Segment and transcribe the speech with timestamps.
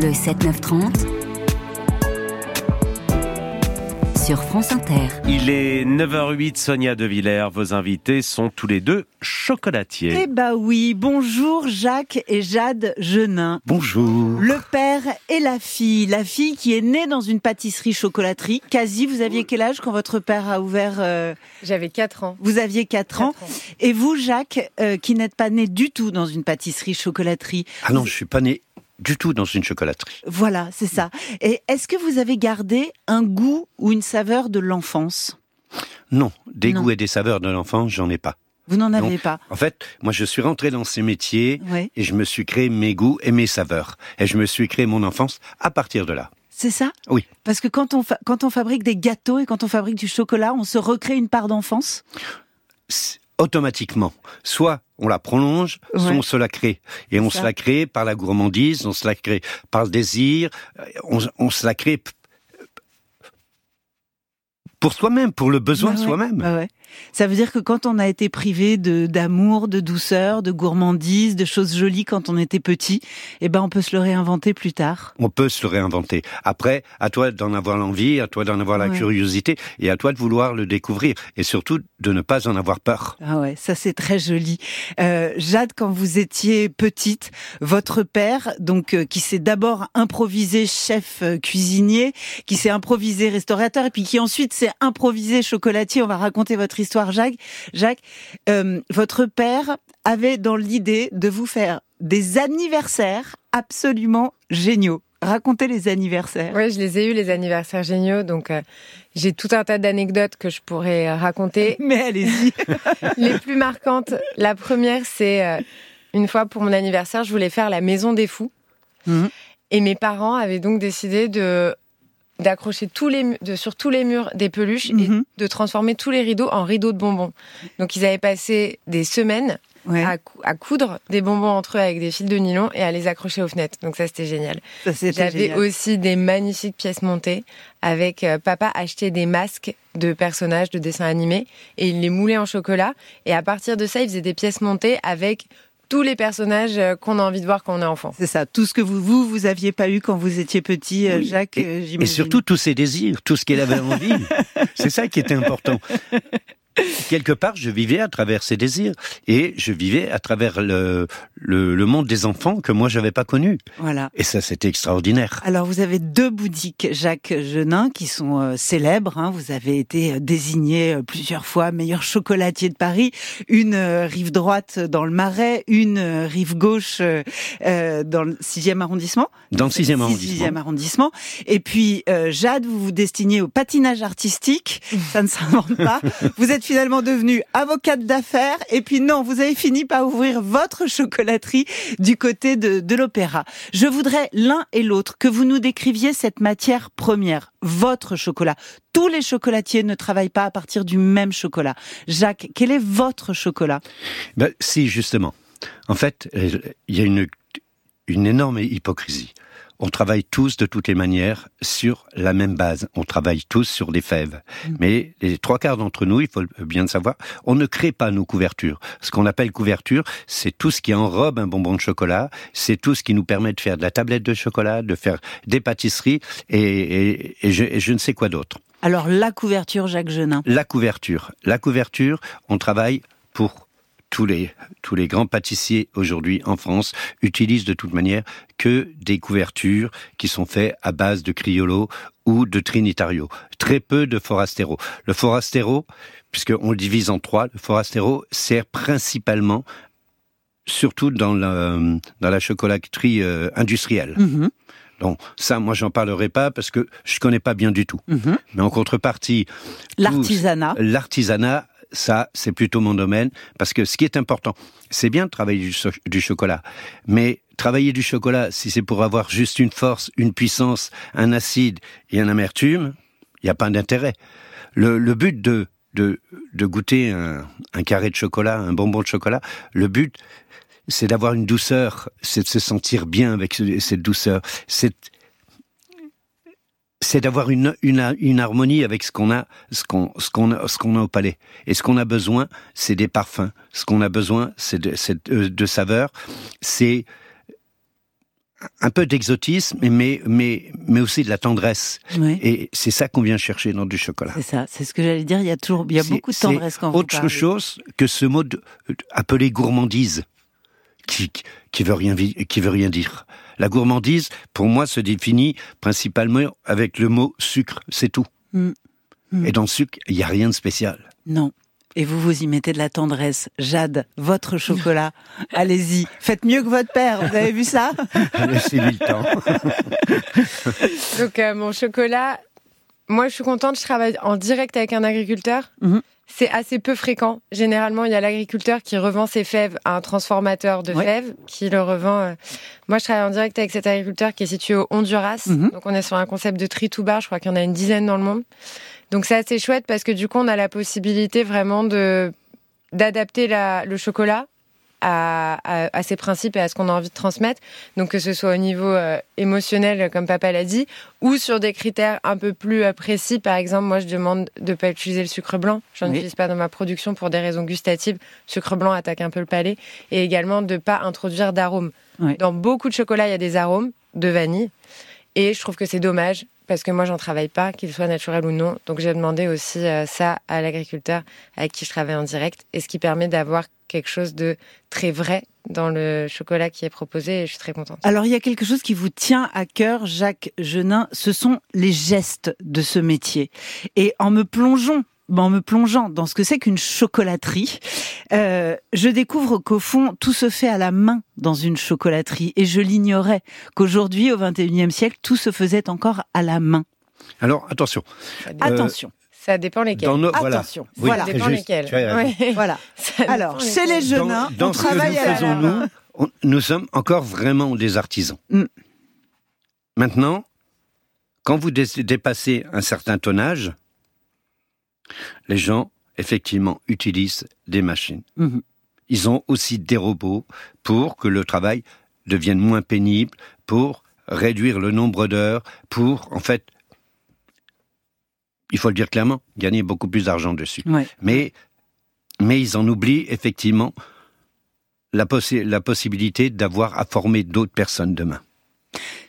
[0.00, 1.08] Le 7-9-30
[4.24, 5.08] sur France Inter.
[5.26, 7.48] Il est 9h08, Sonia De Villers.
[7.52, 10.16] Vos invités sont tous les deux chocolatiers.
[10.22, 13.60] Eh bah oui, bonjour Jacques et Jade Genin.
[13.66, 14.38] Bonjour.
[14.38, 16.06] Le père et la fille.
[16.06, 18.62] La fille qui est née dans une pâtisserie chocolaterie.
[18.70, 21.34] Quasi, vous aviez quel âge quand votre père a ouvert euh,
[21.64, 22.36] J'avais 4 ans.
[22.38, 23.32] Vous aviez 4 ans.
[23.32, 23.48] Quatre ans.
[23.80, 27.64] Et vous, Jacques, euh, qui n'êtes pas né du tout dans une pâtisserie chocolaterie.
[27.82, 28.62] Ah non, je suis pas né
[28.98, 30.20] du tout dans une chocolaterie.
[30.26, 31.10] Voilà, c'est ça.
[31.40, 35.38] Et est-ce que vous avez gardé un goût ou une saveur de l'enfance?
[36.10, 36.82] Non, des Non.
[36.82, 38.36] goûts et des saveurs de l'enfance, j'en ai pas.
[38.66, 41.60] Vous n'en avez pas En fait, moi, je suis rentré dans ces métiers
[41.96, 43.96] et je me suis créé mes goûts et mes saveurs.
[44.18, 46.30] Et je me suis créé mon enfance à partir de là.
[46.50, 46.90] C'est ça?
[47.08, 47.24] Oui.
[47.44, 50.08] Parce que quand on, fa- quand on fabrique des gâteaux et quand on fabrique du
[50.08, 52.04] chocolat, on se recrée une part d'enfance?
[53.38, 54.12] Automatiquement.
[54.42, 56.80] Soit on la prolonge, soit on se la crée.
[57.12, 57.38] Et on Ça.
[57.40, 61.18] se la crée par la gourmandise, on se la crée par le désir, euh, on,
[61.38, 62.02] on se la crée
[64.80, 66.06] pour soi-même, pour le besoin Ouais, de ouais.
[66.06, 66.40] soi-même.
[66.40, 66.68] Ouais.
[67.12, 71.36] Ça veut dire que quand on a été privé de d'amour, de douceur, de gourmandise,
[71.36, 73.00] de choses jolies quand on était petit,
[73.40, 75.14] eh ben on peut se le réinventer plus tard.
[75.18, 76.22] On peut se le réinventer.
[76.44, 78.96] Après, à toi d'en avoir l'envie, à toi d'en avoir la Ouais.
[78.96, 82.80] curiosité, et à toi de vouloir le découvrir, et surtout de ne pas en avoir
[82.80, 83.16] peur.
[83.24, 84.58] Ah ouais, ça c'est très joli.
[85.00, 91.18] Euh, Jade, quand vous étiez petite, votre père, donc euh, qui s'est d'abord improvisé chef
[91.22, 92.12] euh, cuisinier,
[92.46, 96.02] qui s'est improvisé restaurateur, et puis qui ensuite s'est improvisé chocolatier.
[96.02, 97.34] On va raconter votre histoire, Jacques.
[97.72, 98.00] Jacques,
[98.48, 105.02] euh, votre père avait dans l'idée de vous faire des anniversaires absolument géniaux.
[105.20, 106.54] Racontez les anniversaires.
[106.54, 108.62] Ouais, je les ai eus les anniversaires géniaux, donc euh,
[109.16, 111.74] j'ai tout un tas d'anecdotes que je pourrais euh, raconter.
[111.80, 112.52] Mais allez-y.
[113.16, 115.60] les plus marquantes, la première, c'est euh,
[116.14, 118.52] une fois pour mon anniversaire, je voulais faire la maison des fous,
[119.06, 119.28] Mhm.
[119.70, 121.74] et mes parents avaient donc décidé de
[122.38, 125.24] d'accrocher tous les de, sur tous les murs des peluches Mhm.
[125.36, 127.32] et de transformer tous les rideaux en rideaux de bonbons.
[127.78, 131.80] Donc ils avaient passé des semaines Ouais, à, cou- à coudre des bonbons entre eux
[131.80, 133.78] avec des fils de nylon et à les accrocher aux fenêtres.
[133.80, 134.58] Donc ça c'était génial.
[134.84, 137.42] J'avais aussi des magnifiques pièces montées
[137.80, 141.46] avec euh, papa achetait des masques de personnages de dessins animés
[141.78, 142.92] et il les moulait en chocolat
[143.24, 145.46] et à partir de ça il faisait des pièces montées avec
[145.88, 148.12] tous les personnages euh, qu'on a envie de voir quand on est enfant.
[148.18, 151.08] C'est ça, tout ce que vous, vous, vous aviez pas eu quand vous étiez petit,
[151.08, 151.26] euh, Oui.
[151.26, 152.14] Jacques, euh, Et j'imagine.
[152.14, 154.12] surtout tous ses désirs, tout ce qu'elle avait envie.
[154.74, 155.80] C'est ça qui était important.
[157.08, 158.92] Quelque part, je vivais à travers ses désirs
[159.26, 161.06] et je vivais à travers le,
[161.36, 163.58] le, le monde des enfants que moi j'avais pas connu.
[163.78, 164.10] Voilà.
[164.14, 165.40] Et ça, c'était extraordinaire.
[165.44, 169.18] Alors, vous avez deux boutiques, Jacques Genin, qui sont euh, célèbres.
[169.18, 169.30] hein.
[169.30, 173.12] Vous avez été euh, désigné euh, plusieurs fois meilleur chocolatier de Paris.
[173.48, 179.28] Une euh, rive droite dans le Marais, une euh, rive gauche dans le 6e arrondissement.
[179.52, 180.28] Dans le sixième arrondissement.
[180.30, 181.10] Sixième arrondissement.
[181.46, 184.82] Et puis, euh, Jade, vous vous destinez au patinage artistique.
[185.12, 186.00] Ça ne s'invente pas.
[186.36, 188.58] Vous êtes finalement devenue avocate d'affaires.
[188.70, 191.64] Et puis non, vous avez fini par ouvrir votre chocolaterie
[191.98, 193.44] du côté de, l'opéra.
[193.72, 198.54] Je voudrais l'un et l'autre que vous nous décriviez cette matière première, votre chocolat.
[198.92, 201.74] Tous les chocolatiers ne travaillent pas à partir du même chocolat.
[202.06, 203.80] Jacques, quel est votre chocolat?
[204.36, 205.32] Ben, si, justement.
[205.88, 206.50] En fait, euh,
[206.86, 209.32] il y a une énorme hypocrisie.
[209.80, 212.88] On travaille tous de toutes les manières sur la même base.
[212.96, 214.40] On travaille tous sur des fèves.
[214.80, 218.10] Mais les trois quarts d'entre nous, il faut bien le savoir, on ne crée pas
[218.10, 218.80] nos couvertures.
[219.00, 222.96] Ce qu'on appelle couverture, c'est tout ce qui enrobe un bonbon de chocolat, c'est tout
[222.96, 226.20] ce qui nous permet de faire de la tablette de chocolat, de faire des pâtisseries
[226.48, 228.58] et, et- et je, et je ne sais quoi d'autre.
[228.82, 230.42] Alors, la couverture, Jacques Genin.
[230.44, 231.30] La couverture.
[231.44, 233.02] La couverture, on travaille
[233.32, 233.67] pour
[234.10, 234.50] tous les,
[234.82, 236.92] tous les grands pâtissiers aujourd'hui en France
[237.22, 238.22] utilisent de toute manière
[238.56, 241.88] que des couvertures qui sont faites à base de Criollo
[242.26, 243.28] ou de Trinitario.
[243.58, 244.78] Très peu de Forastero.
[245.06, 245.86] Le Forastero,
[246.30, 249.64] puisqu'on le divise en trois, le Forastero sert principalement
[250.66, 251.78] surtout dans la,
[252.20, 254.14] dans la chocolaterie euh, industrielle.
[255.00, 258.00] Donc ça, moi, j'en parlerai pas parce que je connais pas bien du tout.
[258.08, 258.36] mhm.
[258.54, 259.46] Mais en contrepartie,
[259.96, 260.74] L'artisanat.
[260.78, 264.54] L'artisanat, ça, c'est plutôt mon domaine, parce que ce qui est important,
[264.90, 265.70] c'est bien de travailler
[266.06, 266.62] du, chocolat,
[267.06, 271.78] mais travailler du chocolat, si c'est pour avoir juste une force, une puissance, un acide
[272.10, 272.94] et un amertume,
[273.42, 274.14] il n'y a pas d'intérêt.
[274.74, 276.20] Le, le but de, de,
[276.54, 279.40] de goûter un, un carré de chocolat, un bonbon de chocolat,
[279.72, 280.14] le but,
[280.88, 284.94] c'est d'avoir une douceur, c'est de se sentir bien avec ce- cette douceur, c'est
[287.00, 290.66] c'est d'avoir une, une, une harmonie avec ce qu'on a, ce qu'on, ce qu'on a,
[290.66, 291.38] ce qu'on a au palais.
[291.66, 293.50] Et ce qu'on a besoin, c'est des parfums.
[293.72, 296.10] Ce qu'on a besoin, c'est de, c'est de, de saveurs.
[296.60, 297.04] C'est
[298.80, 302.00] un peu d'exotisme, mais, mais, mais aussi de la tendresse.
[302.18, 302.36] Ouais.
[302.42, 304.32] Et c'est ça qu'on vient chercher dans du chocolat.
[304.34, 305.38] C'est ça, c'est ce que j'allais dire.
[305.38, 307.28] Il y a toujours, il y a beaucoup de tendresse quand vous autre parlez.
[307.28, 308.60] chose que ce mot de-
[309.12, 310.24] appelé gourmandise,
[311.08, 311.32] qui,
[311.72, 313.26] qui veut rien, vi- qui veut rien dire.
[313.58, 318.26] La gourmandise, pour moi, se définit principalement avec le mot sucre, c'est tout.
[318.52, 318.70] Mm.
[319.32, 319.46] Mm.
[319.46, 321.10] Et dans le sucre, il n'y a rien de spécial.
[321.26, 321.50] Non.
[321.96, 323.48] Et vous, vous y mettez de la tendresse.
[323.58, 325.10] Jade, votre chocolat,
[325.54, 326.06] allez-y.
[326.20, 327.90] Faites mieux que votre père, vous avez vu ça
[328.48, 329.24] Laissez-lui le temps.
[331.18, 332.38] Donc euh, mon chocolat,
[333.08, 335.72] moi je suis contente, je travaille en direct avec un agriculteur.
[335.80, 336.02] Mhm.
[336.30, 337.40] C'est assez peu fréquent.
[337.52, 341.04] Généralement, il y a l'agriculteur qui revend ses fèves à un transformateur de Ouais.
[341.04, 342.20] fèves qui le revend.
[342.20, 342.34] euh.
[342.86, 345.42] Moi, je travaille en direct avec cet agriculteur qui est situé au Honduras.
[345.46, 345.70] Mhm.
[345.70, 347.20] Donc, on est sur un concept de tri to bar.
[347.20, 348.42] Je crois qu'il y en a une dizaine dans le monde.
[349.10, 352.32] Donc, c'est assez chouette parce que du coup, on a la possibilité vraiment de
[352.92, 353.48] d'adapter
[353.86, 354.46] le chocolat
[355.00, 357.60] à, à, à ses principes et à ce qu'on a envie de transmettre.
[357.96, 360.86] Donc que ce soit au niveau euh, émotionnel, comme papa l'a dit,
[361.20, 363.38] ou sur des critères un peu plus euh, précis.
[363.38, 365.82] Par exemple, moi, je demande de pas utiliser le sucre blanc.
[365.94, 366.10] Je Oui.
[366.10, 368.16] n'utilise pas dans ma production pour des raisons gustatives.
[368.16, 369.76] Le sucre blanc attaque un peu le palais.
[370.10, 371.92] Et également de pas introduire d'arômes.
[372.20, 372.36] Oui.
[372.38, 374.70] Dans beaucoup de chocolats, il y a des arômes de vanille.
[375.34, 378.44] Et je trouve que c'est dommage parce que moi, j'en travaille pas, qu'il soit naturel
[378.44, 378.76] ou non.
[378.86, 381.22] Donc, j'ai demandé aussi euh, ça à l'agriculteur
[381.56, 384.56] avec qui je travaille en direct, et ce qui permet d'avoir quelque chose de
[384.90, 387.98] très vrai dans le chocolat qui est proposé, et je suis très contente.
[388.02, 391.60] Alors, il y a quelque chose qui vous tient à cœur, Jacques Genin, ce sont
[391.74, 393.50] les gestes de ce métier.
[393.96, 395.02] Et en me plongeant,
[395.36, 397.80] en me plongeant dans ce que c'est qu'une chocolaterie,
[398.32, 402.52] euh, je découvre qu'au fond, tout se fait à la main dans une chocolaterie.
[402.56, 403.42] Et je l'ignorais
[403.74, 406.84] qu'aujourd'hui, au XXIe siècle, tout se faisait encore à la main.
[407.40, 408.02] Alors, attention.
[408.46, 410.08] Dépend, Attention, ça dépend lesquels.
[410.08, 410.58] Dans nos, voilà.
[410.58, 410.86] attention.
[410.98, 411.26] Oui, voilà.
[411.26, 411.68] Ça dépend juste.
[411.68, 412.34] lesquels.
[412.54, 412.78] Voilà.
[412.96, 415.86] Ça Alors, chez les jeunes, Dans, dans on ce que travaille nous à faisons, nous,
[416.14, 418.38] on- nous sommes encore vraiment des artisans.
[418.50, 418.64] Mm.
[419.96, 420.44] Maintenant,
[421.44, 423.72] quand vous dé- dépassez un certain tonnage,
[425.48, 428.22] les gens, effectivement, utilisent des machines.
[428.36, 428.62] Mhm.
[429.08, 430.44] Ils ont aussi des robots
[430.82, 431.82] pour que le travail
[432.26, 433.36] devienne moins pénible,
[433.66, 436.66] pour réduire le nombre d'heures, pour, en fait,
[438.72, 440.82] il faut le dire clairement, gagner beaucoup plus d'argent dessus.
[440.86, 441.06] Ouais.
[441.22, 441.52] Mais,
[442.40, 443.94] mais ils en oublient effectivement
[445.12, 448.40] la, possi- la possibilité d'avoir à former d'autres personnes demain.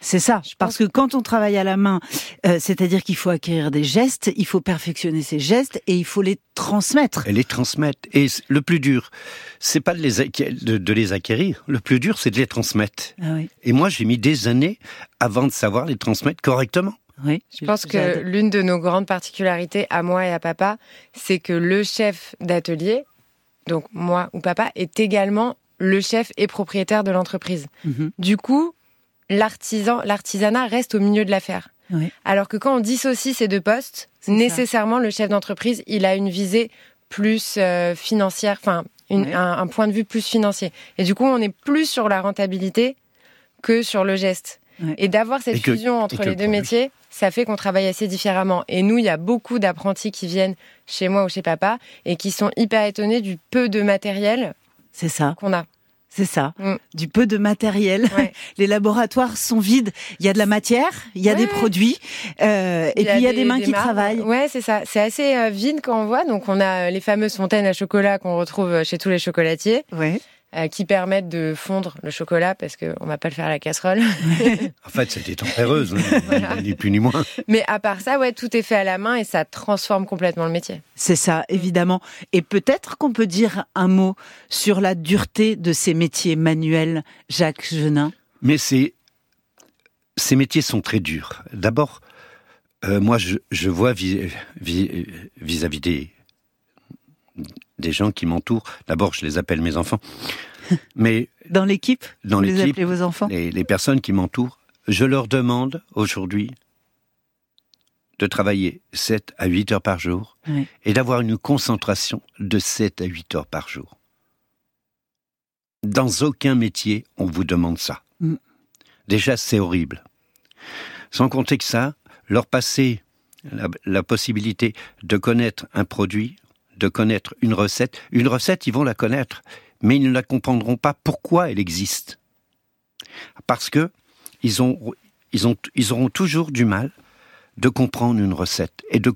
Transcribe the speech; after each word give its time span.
C'est 0.02 0.20
ça, 0.20 0.42
parce 0.58 0.78
que 0.78 0.86
quand 0.86 1.14
on 1.14 1.22
travaille 1.22 1.58
à 1.58 1.66
la 1.66 1.76
main, 1.76 2.00
euh, 2.46 2.58
c'est-à-dire 2.62 3.04
qu'il 3.04 3.18
faut 3.18 3.30
acquérir 3.30 3.72
des 3.72 3.84
gestes, 3.84 4.32
il 4.38 4.46
faut 4.46 4.62
perfectionner 4.62 5.22
ces 5.22 5.40
gestes 5.40 5.82
et 5.86 5.98
il 5.98 6.06
faut 6.06 6.22
les 6.22 6.40
transmettre. 6.56 7.28
Et 7.28 7.34
les 7.34 7.44
transmettre. 7.44 8.08
Et 8.14 8.28
le 8.48 8.62
plus 8.62 8.80
dur, 8.80 9.12
c'est 9.60 9.82
pas 9.82 9.94
de 9.94 10.00
les, 10.02 10.30
de, 10.54 10.78
de 10.78 10.94
les 10.94 11.12
acquérir. 11.12 11.64
Le 11.68 11.80
plus 11.80 12.00
dur, 12.00 12.18
c'est 12.18 12.32
de 12.32 12.38
les 12.38 12.48
transmettre. 12.48 13.04
Ah 13.22 13.34
oui, 13.36 13.50
Et 13.64 13.74
moi, 13.74 13.90
j'ai 13.90 14.06
mis 14.06 14.18
des 14.18 14.48
années 14.48 14.80
avant 15.20 15.46
de 15.46 15.52
savoir 15.52 15.86
les 15.86 15.98
transmettre 15.98 16.42
correctement. 16.42 16.94
Oui. 17.26 17.42
Je 17.60 17.66
pense 17.66 17.86
que 17.86 18.20
l'une 18.20 18.50
de 18.50 18.62
nos 18.62 18.80
grandes 18.80 19.06
particularités 19.08 19.88
à 19.90 20.04
moi 20.04 20.26
et 20.26 20.32
à 20.32 20.40
papa, 20.40 20.78
c'est 21.14 21.40
que 21.40 21.54
le 21.54 21.84
chef 21.84 22.36
d'atelier, 22.40 23.06
donc 23.68 23.86
moi 23.92 24.30
ou 24.34 24.40
papa, 24.40 24.72
est 24.76 25.00
également 25.00 25.56
le 25.78 26.02
chef 26.02 26.32
et 26.38 26.48
propriétaire 26.48 27.04
de 27.04 27.12
l'entreprise. 27.12 27.68
Mhm. 27.86 28.12
Du 28.20 28.38
coup, 28.38 28.74
l'artisan, 29.30 30.02
l'artisanat 30.04 30.66
reste 30.68 30.96
au 30.96 31.00
milieu 31.00 31.26
de 31.26 31.32
l'affaire. 31.32 31.70
Oui. 31.92 32.12
Alors 32.26 32.48
que 32.48 32.58
quand 32.58 32.76
on 32.76 32.80
dissocie 32.80 33.34
ces 33.36 33.48
deux 33.48 33.62
postes, 33.62 34.10
ça. 34.22 34.32
nécessairement 34.32 35.00
le 35.00 35.10
chef 35.10 35.30
d'entreprise, 35.30 35.84
il 35.88 36.06
a 36.06 36.16
une 36.16 36.30
visée 36.30 36.70
plus 37.10 37.56
euh, 37.58 37.96
financière, 37.96 38.58
enfin 38.62 38.84
un, 39.10 39.34
un 39.34 39.68
point 39.68 39.88
de 39.88 39.92
vue 39.94 40.06
plus 40.06 40.24
financier. 40.26 40.72
Et 41.00 41.04
du 41.04 41.16
coup, 41.16 41.26
on 41.26 41.38
est 41.42 41.50
plus 41.50 41.90
sur 41.90 42.10
la 42.10 42.22
rentabilité 42.22 42.96
que 43.64 43.82
sur 43.82 44.04
le 44.04 44.16
geste. 44.16 44.60
Et 44.98 45.08
d'avoir 45.10 45.42
cette 45.42 45.58
Et 45.58 45.60
que- 45.60 45.74
fusion 45.74 46.00
entre 46.02 46.20
les 46.22 46.30
le 46.30 46.36
deux 46.36 46.44
produit. 46.46 46.60
métiers, 46.60 46.92
ça 47.20 47.32
fait 47.32 47.44
qu'on 47.44 47.58
travaille 47.58 47.86
assez 47.88 48.08
différemment. 48.08 48.64
Et 48.70 48.82
nous, 48.82 48.98
il 48.98 49.04
y 49.04 49.10
a 49.10 49.18
beaucoup 49.18 49.60
d'apprentis 49.60 50.12
qui 50.12 50.26
viennent 50.28 50.56
chez 50.88 51.10
moi 51.10 51.26
ou 51.26 51.30
chez 51.30 51.42
papa 51.42 51.78
et 52.06 52.16
qui 52.16 52.32
sont 52.32 52.50
hyper 52.56 52.86
étonnés 52.86 53.20
du 53.20 53.38
peu 53.52 53.68
de 53.68 53.82
matériel 53.82 54.54
C'est 54.94 55.10
ça, 55.10 55.36
qu'on 55.38 55.52
a. 55.52 55.66
c'est 56.08 56.24
ça. 56.24 56.54
Mm. 56.60 56.76
Du 56.94 57.08
peu 57.10 57.26
de 57.28 57.38
matériel. 57.38 58.08
Ouais. 58.18 58.32
Les 58.58 58.68
laboratoires 58.68 59.36
sont 59.36 59.60
vides. 59.60 59.92
Il 60.22 60.26
y 60.26 60.30
a 60.30 60.34
de 60.34 60.38
la 60.38 60.46
matière, 60.46 60.90
il 61.14 61.22
y 61.22 61.28
a 61.30 61.34
Ouais. 61.34 61.40
des 61.40 61.48
produits, 61.48 62.00
euh, 62.42 62.90
et 62.96 63.04
puis 63.04 63.14
il 63.18 63.22
y 63.24 63.28
a 63.28 63.34
des, 63.34 63.44
mains 63.44 63.60
qui 63.60 63.74
travaillent. 63.74 64.22
Ouais, 64.22 64.48
c'est 64.50 64.62
ça. 64.62 64.82
C'est 64.86 65.02
assez 65.02 65.36
euh, 65.36 65.50
vide 65.50 65.82
quand 65.84 66.02
on 66.02 66.06
voit. 66.06 66.24
Donc, 66.24 66.44
on 66.48 66.62
a 66.62 66.88
euh, 66.88 66.90
les 66.90 67.02
fameuses 67.02 67.36
fontaines 67.36 67.66
à 67.66 67.74
chocolat 67.74 68.18
qu'on 68.18 68.38
retrouve 68.38 68.84
chez 68.86 68.98
tous 68.98 69.10
les 69.10 69.20
chocolatiers, 69.20 69.84
Ouais. 69.92 70.22
Euh, 70.56 70.68
qui 70.68 70.86
permettent 70.86 71.30
de 71.30 71.54
fondre 71.56 71.96
le 72.02 72.10
chocolat 72.10 72.56
parce 72.56 72.76
qu'on 72.76 73.06
va 73.06 73.18
pas 73.18 73.30
le 73.30 73.36
faire 73.36 73.46
à 73.46 73.50
la 73.50 73.60
casserole. 73.60 74.02
En 74.86 74.90
fait, 74.90 75.12
c'était 75.12 75.36
tempéreuse, 75.36 75.94
hein, 75.94 76.56
ni 76.64 76.74
plus 76.74 76.90
ni 76.90 77.00
moins. 77.00 77.24
Mais 77.48 77.64
à 77.68 77.80
part 77.80 78.02
ça, 78.02 78.18
ouais, 78.18 78.32
tout 78.34 78.56
est 78.58 78.64
fait 78.64 78.76
à 78.76 78.84
la 78.84 78.98
main 78.98 79.16
et 79.16 79.24
ça 79.24 79.46
transforme 79.46 80.06
complètement 80.08 80.46
le 80.46 80.52
métier. 80.52 80.82
C'est 80.96 81.16
ça, 81.16 81.46
évidemment. 81.50 82.02
Et 82.34 82.42
peut-être 82.42 82.98
qu'on 82.98 83.14
peut 83.14 83.28
dire 83.28 83.66
un 83.76 83.88
mot 83.88 84.16
sur 84.50 84.82
la 84.82 84.96
dureté 84.96 85.56
de 85.56 85.74
ces 85.74 85.94
métiers 85.94 86.36
manuels, 86.36 87.04
Jacques 87.30 87.68
Genin. 87.72 88.12
Mais 88.42 88.58
c'est, 88.58 88.94
ces 90.18 90.36
métiers 90.36 90.62
sont 90.64 90.82
très 90.82 91.00
durs. 91.00 91.44
D'abord, 91.54 92.02
euh, 92.86 93.00
moi, 93.00 93.18
je, 93.20 93.38
je 93.52 93.70
vois 93.70 93.94
vis- 93.94 94.30
vis- 94.60 95.06
vis-à-vis 95.40 95.82
des, 95.82 96.10
des 97.80 97.92
gens 97.92 98.12
qui 98.12 98.26
m'entourent. 98.26 98.64
D'abord, 98.88 99.14
je 99.14 99.26
les 99.26 99.38
appelle 99.38 99.62
mes 99.62 99.78
enfants. 99.78 100.00
Mais 100.96 101.30
Dans 101.50 101.66
l'équipe, 101.66 102.06
dans 102.24 102.38
vous 102.38 102.44
les 102.44 102.52
l'équipe, 102.54 102.72
appelez 102.72 102.86
vos 102.86 103.02
enfants 103.02 103.28
les, 103.28 103.52
les 103.52 103.64
personnes 103.64 104.02
qui 104.02 104.14
m'entourent, 104.14 104.60
je 104.88 105.06
leur 105.06 105.28
demande 105.28 105.84
aujourd'hui 105.96 106.52
de 108.20 108.28
travailler 108.28 108.82
7 108.94 109.34
à 109.38 109.46
8 109.48 109.72
heures 109.72 109.82
par 109.82 109.98
jour 110.00 110.38
Oui. 110.48 110.68
et 110.84 110.94
d'avoir 110.94 111.22
une 111.22 111.38
concentration 111.38 112.22
de 112.40 112.60
7 112.60 113.02
à 113.02 113.06
8 113.06 113.36
heures 113.36 113.48
par 113.48 113.70
jour. 113.70 113.98
Dans 115.84 116.10
aucun 116.22 116.56
métier, 116.56 117.06
on 117.18 117.26
vous 117.26 117.46
demande 117.46 117.78
ça. 117.78 118.04
Mm. 118.20 118.36
Déjà, 119.08 119.38
c'est 119.38 119.60
horrible. 119.60 120.04
Sans 121.12 121.30
compter 121.30 121.58
que 121.58 121.64
ça, 121.64 121.96
leur 122.28 122.46
passer 122.46 123.02
la, 123.50 123.70
la 123.86 124.04
possibilité 124.04 124.74
de 125.04 125.16
connaître 125.18 125.68
un 125.74 125.86
produit, 125.86 126.36
de 126.80 126.88
connaître 126.88 127.36
une 127.42 127.54
recette. 127.54 128.02
Une 128.12 128.28
recette, 128.28 128.66
ils 128.68 128.74
vont 128.74 128.84
la 128.84 128.96
connaître, 128.96 129.42
mais 129.84 129.98
ils 129.98 130.04
ne 130.04 130.12
la 130.12 130.24
comprendront 130.24 130.78
pas 130.78 130.94
pourquoi 131.04 131.52
elle 131.52 131.60
existe. 131.60 132.18
Parce 133.48 133.70
que 133.70 133.92
ils 134.42 134.62
ont, 134.62 134.80
ils 135.34 135.48
ont, 135.48 135.56
ils 135.76 135.92
auront 135.94 136.10
toujours 136.10 136.52
du 136.52 136.66
mal 136.66 136.92
de 137.58 137.70
comprendre 137.70 138.20
une 138.22 138.34
recette. 138.34 138.84
Et, 138.90 139.00
de, 139.00 139.14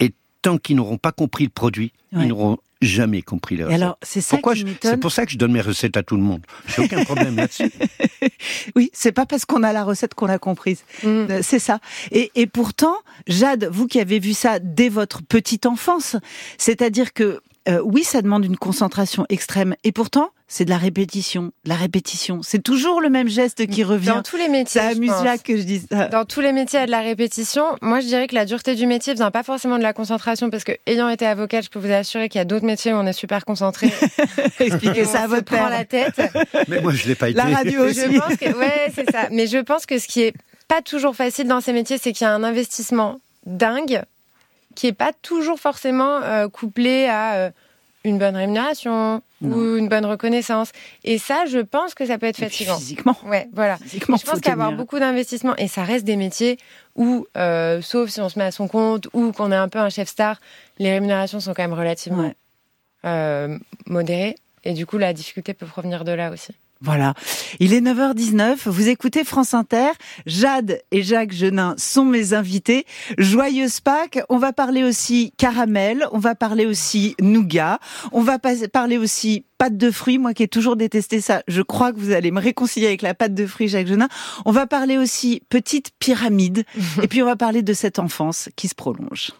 et 0.00 0.12
tant 0.42 0.58
qu'ils 0.58 0.76
n'auront 0.76 0.98
pas 0.98 1.12
compris 1.12 1.44
le 1.44 1.50
produit, 1.50 1.92
Ouais. 2.12 2.24
ils 2.24 2.28
n'auront 2.28 2.58
jamais 2.80 3.22
compris 3.22 3.56
les 3.56 3.62
Et 3.62 3.64
recettes. 3.66 3.82
alors, 3.82 3.98
c'est 4.02 4.20
ça 4.20 4.36
Pourquoi 4.36 4.54
qui. 4.54 4.64
C'est 4.82 4.96
pour 4.96 5.12
ça 5.12 5.26
que 5.26 5.32
je 5.32 5.38
donne 5.38 5.52
mes 5.52 5.60
recettes 5.60 5.96
à 5.96 6.02
tout 6.02 6.16
le 6.16 6.22
monde. 6.22 6.42
J'ai 6.66 6.82
aucun 6.84 7.04
problème 7.04 7.36
là-dessus. 7.36 7.70
Oui, 8.76 8.90
c'est 8.92 9.12
pas 9.12 9.26
parce 9.26 9.44
qu'on 9.44 9.62
a 9.62 9.72
la 9.72 9.84
recette 9.84 10.14
qu'on 10.14 10.26
l'a 10.26 10.38
comprise. 10.38 10.84
Mm. 11.02 11.06
Euh, 11.06 11.40
C'est 11.42 11.58
ça. 11.58 11.78
Et, 12.10 12.30
et 12.34 12.46
pourtant, 12.46 12.94
Jade, 13.26 13.68
vous 13.70 13.86
qui 13.86 14.00
avez 14.00 14.18
vu 14.18 14.32
ça 14.32 14.58
dès 14.58 14.88
votre 14.88 15.22
petite 15.22 15.66
enfance, 15.66 16.16
c'est-à-dire 16.58 17.12
que 17.12 17.40
euh, 17.70 17.80
oui, 17.84 18.04
ça 18.04 18.20
demande 18.20 18.44
une 18.44 18.56
concentration 18.56 19.24
extrême, 19.28 19.76
et 19.84 19.92
pourtant, 19.92 20.30
c'est 20.48 20.64
de 20.64 20.70
la 20.70 20.78
répétition, 20.78 21.52
de 21.64 21.68
la 21.68 21.76
répétition. 21.76 22.40
C'est 22.42 22.62
toujours 22.62 23.00
le 23.00 23.08
même 23.08 23.28
geste 23.28 23.64
qui 23.68 23.84
revient. 23.84 24.08
Dans 24.08 24.22
tous 24.22 24.36
les 24.36 24.48
métiers. 24.48 24.80
Ça 24.80 24.90
je 24.90 24.96
amuse 24.96 25.10
pense. 25.10 25.22
Jacques 25.22 25.42
que 25.44 25.56
je 25.56 25.62
dise 25.62 25.86
ça. 25.88 26.08
Dans 26.08 26.24
tous 26.24 26.40
les 26.40 26.52
métiers, 26.52 26.78
il 26.78 26.82
y 26.82 26.82
a 26.82 26.86
de 26.86 26.90
la 26.90 27.00
répétition. 27.02 27.64
Moi, 27.82 28.00
je 28.00 28.06
dirais 28.06 28.26
que 28.26 28.34
la 28.34 28.44
dureté 28.44 28.74
du 28.74 28.86
métier 28.86 29.14
vient 29.14 29.30
pas 29.30 29.44
forcément 29.44 29.78
de 29.78 29.84
la 29.84 29.92
concentration, 29.92 30.50
parce 30.50 30.64
que 30.64 30.72
ayant 30.86 31.08
été 31.08 31.24
avocate, 31.24 31.64
je 31.64 31.70
peux 31.70 31.78
vous 31.78 31.92
assurer 31.92 32.28
qu'il 32.28 32.40
y 32.40 32.42
a 32.42 32.44
d'autres 32.44 32.66
métiers 32.66 32.92
où 32.92 32.96
on 32.96 33.06
est 33.06 33.12
super 33.12 33.44
concentré. 33.44 33.92
Expliquez 34.58 35.04
ça 35.04 35.22
à 35.22 35.26
votre 35.28 35.44
prend 35.44 35.58
père. 35.58 35.70
la 35.70 35.84
tête. 35.84 36.20
Mais 36.66 36.80
moi, 36.80 36.92
je 36.92 37.06
l'ai 37.06 37.14
pas 37.14 37.28
été. 37.28 37.38
La 37.38 37.44
radio 37.44 37.84
aussi. 37.84 38.00
Je 38.00 38.18
pense 38.18 38.36
que, 38.36 38.58
ouais, 38.58 38.92
c'est 38.92 39.08
ça. 39.10 39.28
Mais 39.30 39.46
je 39.46 39.58
pense 39.58 39.86
que 39.86 39.98
ce 39.98 40.08
qui 40.08 40.22
est 40.22 40.34
pas 40.66 40.82
toujours 40.82 41.14
facile 41.14 41.46
dans 41.46 41.60
ces 41.60 41.72
métiers, 41.72 41.98
c'est 41.98 42.12
qu'il 42.12 42.24
y 42.24 42.28
a 42.28 42.34
un 42.34 42.42
investissement 42.42 43.20
dingue 43.46 44.02
qui 44.80 44.86
est 44.86 44.92
pas 44.94 45.12
toujours 45.12 45.60
forcément 45.60 46.22
euh, 46.22 46.48
couplé 46.48 47.04
à 47.04 47.34
euh, 47.34 47.50
une 48.04 48.18
bonne 48.18 48.34
rémunération 48.34 49.20
ou 49.42 49.76
une 49.76 49.88
bonne 49.90 50.06
reconnaissance. 50.06 50.72
Et 51.04 51.18
ça, 51.18 51.44
je 51.46 51.58
pense 51.58 51.94
que 51.94 52.06
ça 52.06 52.16
peut 52.16 52.24
être 52.26 52.38
fatigant. 52.38 52.76
Physiquement. 52.78 53.14
Ouais, 53.26 53.46
voilà. 53.52 53.76
Physiquement, 53.76 54.16
je 54.16 54.24
pense 54.24 54.40
qu'avoir 54.40 54.72
beaucoup 54.72 54.98
d'investissement, 54.98 55.54
et 55.56 55.68
ça 55.68 55.82
reste 55.84 56.06
des 56.06 56.16
métiers 56.16 56.58
où, 56.96 57.26
euh, 57.36 57.82
sauf 57.82 58.08
si 58.08 58.22
on 58.22 58.30
se 58.30 58.38
met 58.38 58.46
à 58.46 58.52
son 58.52 58.68
compte 58.68 59.08
ou 59.12 59.32
qu'on 59.32 59.52
est 59.52 59.56
un 59.56 59.68
peu 59.68 59.78
un 59.78 59.90
chef 59.90 60.08
star, 60.08 60.40
les 60.78 60.90
rémunérations 60.92 61.40
sont 61.40 61.52
quand 61.52 61.62
même 61.62 61.74
relativement 61.74 62.22
Ouais. 62.22 62.34
euh, 63.04 63.58
modérées. 63.86 64.36
Et 64.64 64.72
du 64.72 64.86
coup, 64.86 64.96
la 64.96 65.12
difficulté 65.12 65.52
peut 65.52 65.66
provenir 65.66 66.04
de 66.04 66.12
là 66.12 66.30
aussi. 66.30 66.52
Voilà. 66.82 67.12
Il 67.58 67.74
est 67.74 67.82
9h19. 67.82 68.56
Vous 68.66 68.88
écoutez 68.88 69.22
France 69.22 69.52
Inter. 69.52 69.90
Jade 70.24 70.80
et 70.90 71.02
Jacques 71.02 71.32
Genin 71.32 71.74
sont 71.76 72.06
mes 72.06 72.32
invités. 72.32 72.86
Joyeuse 73.18 73.80
Pâques. 73.80 74.20
On 74.30 74.38
va 74.38 74.54
parler 74.54 74.82
aussi 74.82 75.32
caramel. 75.36 76.06
On 76.12 76.18
va 76.18 76.34
parler 76.34 76.64
aussi 76.64 77.16
nougat. 77.20 77.80
On 78.12 78.22
va 78.22 78.38
parler 78.38 78.96
aussi 78.96 79.44
pâte 79.58 79.76
de 79.76 79.90
fruits. 79.90 80.18
Moi 80.18 80.32
qui 80.32 80.42
ai 80.42 80.48
toujours 80.48 80.76
détesté 80.76 81.20
ça, 81.20 81.42
je 81.48 81.60
crois 81.60 81.92
que 81.92 81.98
vous 81.98 82.12
allez 82.12 82.30
me 82.30 82.40
réconcilier 82.40 82.86
avec 82.86 83.02
la 83.02 83.12
pâte 83.12 83.34
de 83.34 83.46
fruits, 83.46 83.68
Jacques 83.68 83.86
Genin. 83.86 84.08
On 84.46 84.52
va 84.52 84.66
parler 84.66 84.96
aussi 84.96 85.42
petite 85.50 85.90
pyramide. 85.98 86.64
et 87.02 87.08
puis 87.08 87.22
on 87.22 87.26
va 87.26 87.36
parler 87.36 87.62
de 87.62 87.74
cette 87.74 87.98
enfance 87.98 88.48
qui 88.56 88.68
se 88.68 88.74
prolonge. 88.74 89.32